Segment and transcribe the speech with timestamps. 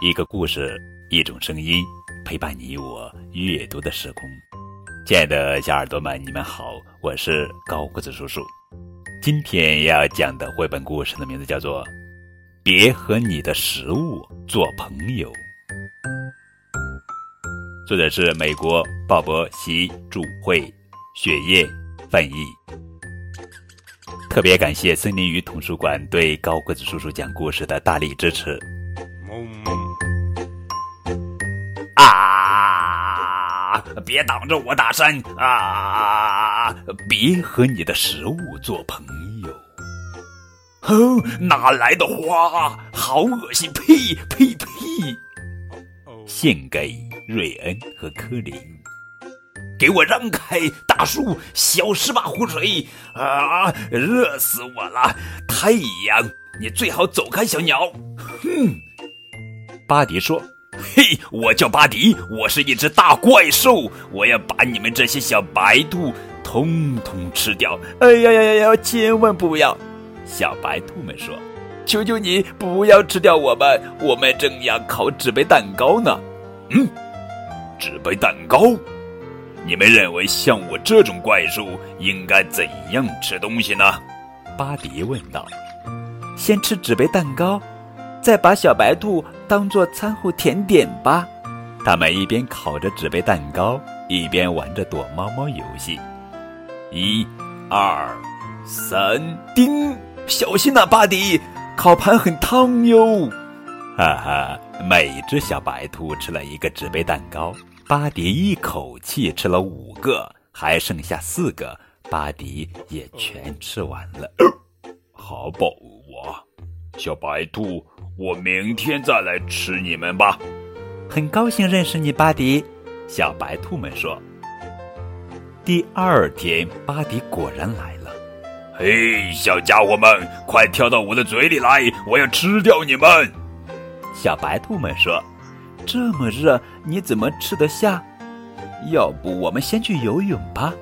[0.00, 1.84] 一个故事，一种声音，
[2.24, 4.30] 陪伴你我阅读的时空。
[5.04, 8.40] 亲爱的小耳朵们，你们好，我是高个子叔叔。
[9.20, 11.84] 今天要讲的绘本故事的名字叫做
[12.62, 15.32] 《别和你的食物做朋友》，
[17.88, 20.72] 作者是美国鲍勃席著，会
[21.16, 21.68] 雪夜
[22.08, 22.32] 翻译。
[24.30, 28.56] 特别感谢森林鱼图书馆对高个子叔叔讲故事的大力支持。
[34.04, 36.74] 别挡着我打山啊！
[37.08, 39.04] 别和你的食物做朋
[39.42, 39.48] 友。
[40.82, 42.78] 哦，哪来的花？
[42.92, 43.70] 好恶心！
[43.72, 44.66] 呸呸呸！
[46.26, 46.94] 献给
[47.26, 48.54] 瑞恩和科林。
[49.78, 50.58] 给我让开！
[50.86, 53.70] 大树，小十把湖水啊！
[53.90, 55.14] 热死我了！
[55.46, 56.28] 太阳，
[56.60, 57.44] 你最好走开！
[57.44, 58.80] 小鸟，哼！
[59.86, 60.42] 巴迪说
[60.78, 66.12] ：“嘿，我叫巴迪，我是一只大怪兽，我要把你们这些小白兔
[66.42, 68.76] 通通吃掉！”哎呀呀呀呀！
[68.76, 69.76] 千万不要！
[70.24, 71.34] 小白兔们说
[71.86, 76.18] ：“求求你不要吃掉我们，我们正要烤纸杯蛋糕呢。”
[76.70, 76.86] 嗯，
[77.78, 78.76] 纸杯蛋糕。
[79.66, 81.66] 你们认为像我这种怪兽
[81.98, 83.84] 应该怎样吃东西呢？
[84.56, 85.46] 巴迪问道。
[86.36, 87.60] 先吃纸杯蛋糕，
[88.28, 91.26] 再把小白兔当做餐后甜点吧。
[91.82, 95.98] 他们一边烤着纸杯蛋糕，一边玩着躲猫猫游戏。
[96.92, 97.26] 一、
[97.70, 98.14] 二、
[98.66, 99.18] 三，
[99.54, 99.96] 叮！
[100.26, 101.40] 小心呐，巴迪，
[101.74, 103.30] 烤盘很烫哟。
[103.96, 107.54] 哈哈，每只小白兔吃了一个纸杯蛋糕。
[107.86, 111.74] 巴迪一口气吃了五个，还剩下四个，
[112.10, 114.30] 巴迪也全吃完了。
[115.16, 115.68] 好饱
[116.28, 116.44] 啊，
[116.98, 117.84] 小白兔，
[118.16, 120.36] 我明天再来吃你们吧。
[121.08, 122.64] 很高兴认识你，巴迪。
[123.06, 124.20] 小白兔们说。
[125.64, 128.10] 第二天，巴迪果然来了。
[128.76, 133.08] 嘿，小家伙们，快跳到我的嘴里来，我要吃掉你们！
[134.12, 135.22] 小白兔们说。
[135.86, 138.02] 这么热，你怎么吃得下？
[138.92, 140.74] 要不我们先去游泳吧？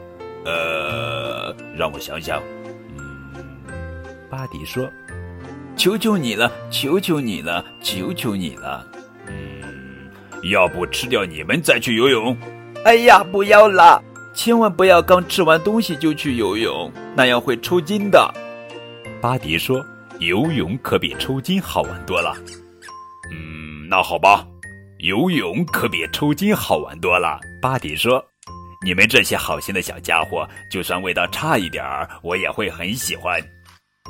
[0.47, 2.43] 呃，让我想想。
[2.97, 3.35] 嗯，
[4.31, 4.89] 巴迪说
[5.77, 8.87] ：“求求你了，求求你了，求求你了。”
[9.29, 10.11] 嗯，
[10.51, 12.37] 要不吃掉你们再去游泳？
[12.85, 14.03] 哎呀，不要啦！
[14.35, 18.35] 千万不要刚吃完东西就去游泳，那样会抽筋的。
[19.21, 19.85] 巴迪说
[20.21, 22.37] ：“游泳可比抽筋好玩多了。”
[23.33, 24.47] 嗯，那好吧。
[24.99, 28.23] 游泳可比抽筋好玩多了，巴迪说
[28.85, 33.41] ：“你们这些好心的小家伙，就算味道差一点儿，我也会很喜欢。”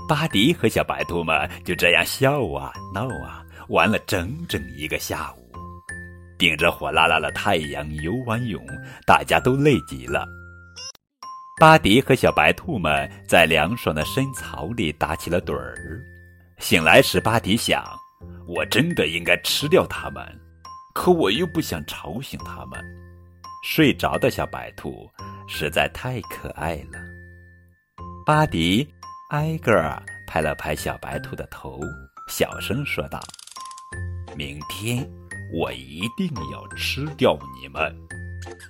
[0.08, 5.50] 巴迪和小白兔们就这样笑啊闹啊，玩了整整一个下午，
[6.38, 8.64] 顶着火辣辣的太阳游完泳，
[9.04, 10.24] 大家都累极了。
[11.60, 15.74] 巴迪和小白兔们在凉爽的深草里打起了盹儿。
[16.58, 17.84] 醒来时，巴迪想
[18.46, 20.24] ：“我真的应该吃掉它们。”
[20.94, 22.82] 可我又不想吵醒它们，
[23.64, 25.10] 睡着的小白兔
[25.48, 26.98] 实在太可爱了。
[28.24, 28.86] 巴迪
[29.30, 31.80] 挨个儿拍了拍小白兔的头，
[32.28, 33.20] 小声说道
[34.38, 35.04] ：“明天
[35.52, 37.92] 我一定要吃掉你们。”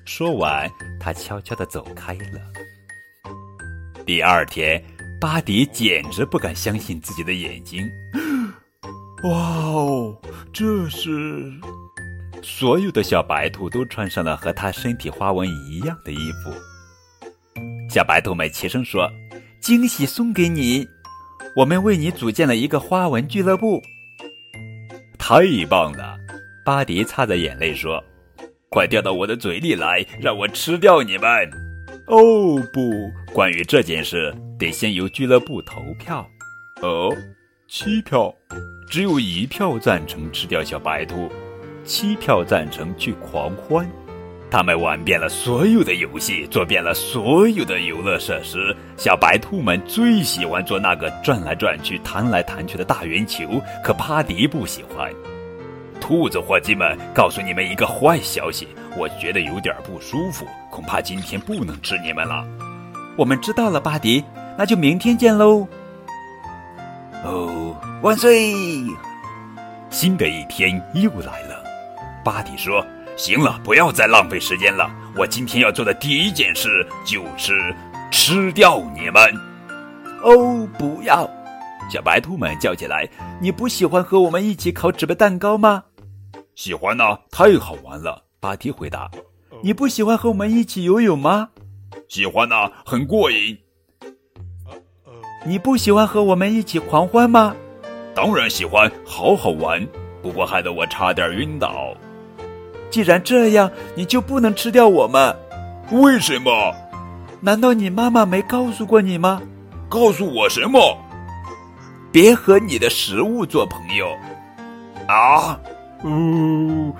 [0.06, 2.40] 说完，他悄悄地走开了。
[4.06, 4.82] 第二天，
[5.20, 7.86] 巴迪简直不敢相信自己的眼睛。
[9.24, 10.18] 哇哦，
[10.54, 11.52] 这是……
[12.42, 16.50] 所有的小白兔都穿上了和它身体花纹一样的衣服。
[17.90, 19.10] 小白兔们齐声说
[19.60, 20.88] ：“惊喜送给你，
[21.56, 23.82] 我们为你组建了一个花纹俱乐部。”
[25.18, 26.16] 太棒了！
[26.64, 28.02] 巴迪擦着眼泪说
[28.70, 31.28] ：“快掉到我的嘴里来，让我吃掉你们！”
[32.06, 36.24] 哦不，关于这件事，得先由俱乐部投票。
[36.82, 37.12] 哦，
[37.68, 38.32] 七票，
[38.88, 41.28] 只有一票赞成吃掉小白兔。
[41.84, 43.88] 七票赞成去狂欢，
[44.50, 48.74] 他们玩遍了所有的游戏，做遍了所有的游乐设施。
[48.96, 55.10] 小白兔们最喜欢做那个转来转去、弹来弹去的大圆球，可巴迪不喜欢。
[56.00, 62.46] 兔子伙计们，告诉你们一个坏消息，我觉得有点不舒服，恐怕今天不能吃你们了。
[63.16, 64.22] 我们知道了，巴迪，
[64.56, 65.66] 那就明天见喽。
[67.24, 68.52] 哦，万岁！
[69.90, 71.64] 新的一天又来了。
[72.22, 72.84] 巴迪说
[73.16, 74.90] ：“行了，不要再浪费时间了。
[75.16, 77.74] 我今天要做的第一件事就是
[78.10, 79.22] 吃掉你们。”
[80.22, 81.28] 哦，不要！
[81.90, 83.08] 小白兔们叫起来
[83.40, 85.84] ：“你不喜欢和我们一起烤纸杯蛋糕吗？”
[86.54, 88.24] 喜欢呢，太好玩了。
[88.40, 89.10] 巴迪回答。
[89.62, 91.48] 你不喜欢和我们一起游泳吗？
[92.08, 92.54] 喜欢呢，
[92.84, 93.56] 很过瘾。
[95.46, 97.54] 你不喜欢和我们一起狂欢吗？
[98.14, 99.86] 当然喜欢，好好玩。
[100.22, 101.94] 不过害得我差点晕倒。
[102.90, 105.34] 既然这样，你就不能吃掉我们。
[105.90, 106.74] 为什么？
[107.40, 109.40] 难道你妈妈没告诉过你吗？
[109.88, 110.98] 告诉我什么？
[112.10, 114.08] 别和你的食物做朋友。
[115.06, 115.58] 啊？
[116.04, 116.94] 呜！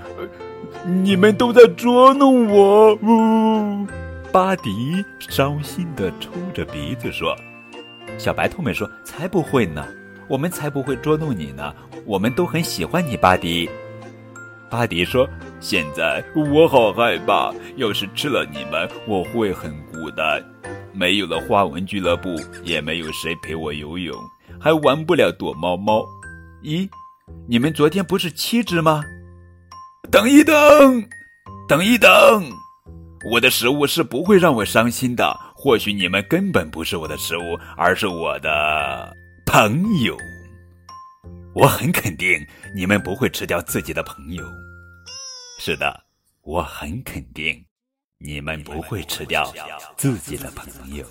[0.84, 2.94] 你们都在捉弄我！
[2.94, 3.86] 呜！
[4.30, 7.34] 巴迪伤心的抽着鼻子说
[8.18, 9.84] ：“小白兔们说，才不会呢，
[10.28, 11.72] 我们才不会捉弄你呢。
[12.04, 13.68] 我们都很喜欢你，巴迪。”
[14.70, 15.26] 巴迪说
[15.60, 20.42] ：“现在我好害怕，要是吃了你们，我会很孤单。
[20.92, 24.14] 没有了花纹俱乐部，也没有谁陪我游泳，
[24.60, 26.04] 还玩不了躲猫猫。
[26.62, 26.88] 咦，
[27.48, 29.02] 你们昨天不是七只吗？”
[30.10, 30.54] 等一等，
[31.68, 32.10] 等一等，
[33.30, 35.36] 我的食物是不会让我伤心的。
[35.54, 40.16] 或许你们根本不是我的食物，而是我的朋友。
[41.54, 42.38] 我很肯定
[42.74, 44.44] 你们不会吃掉自己的朋友。
[45.58, 46.04] 是的，
[46.42, 47.64] 我很肯定
[48.18, 49.52] 你们不会吃掉
[49.96, 51.06] 自己的朋友。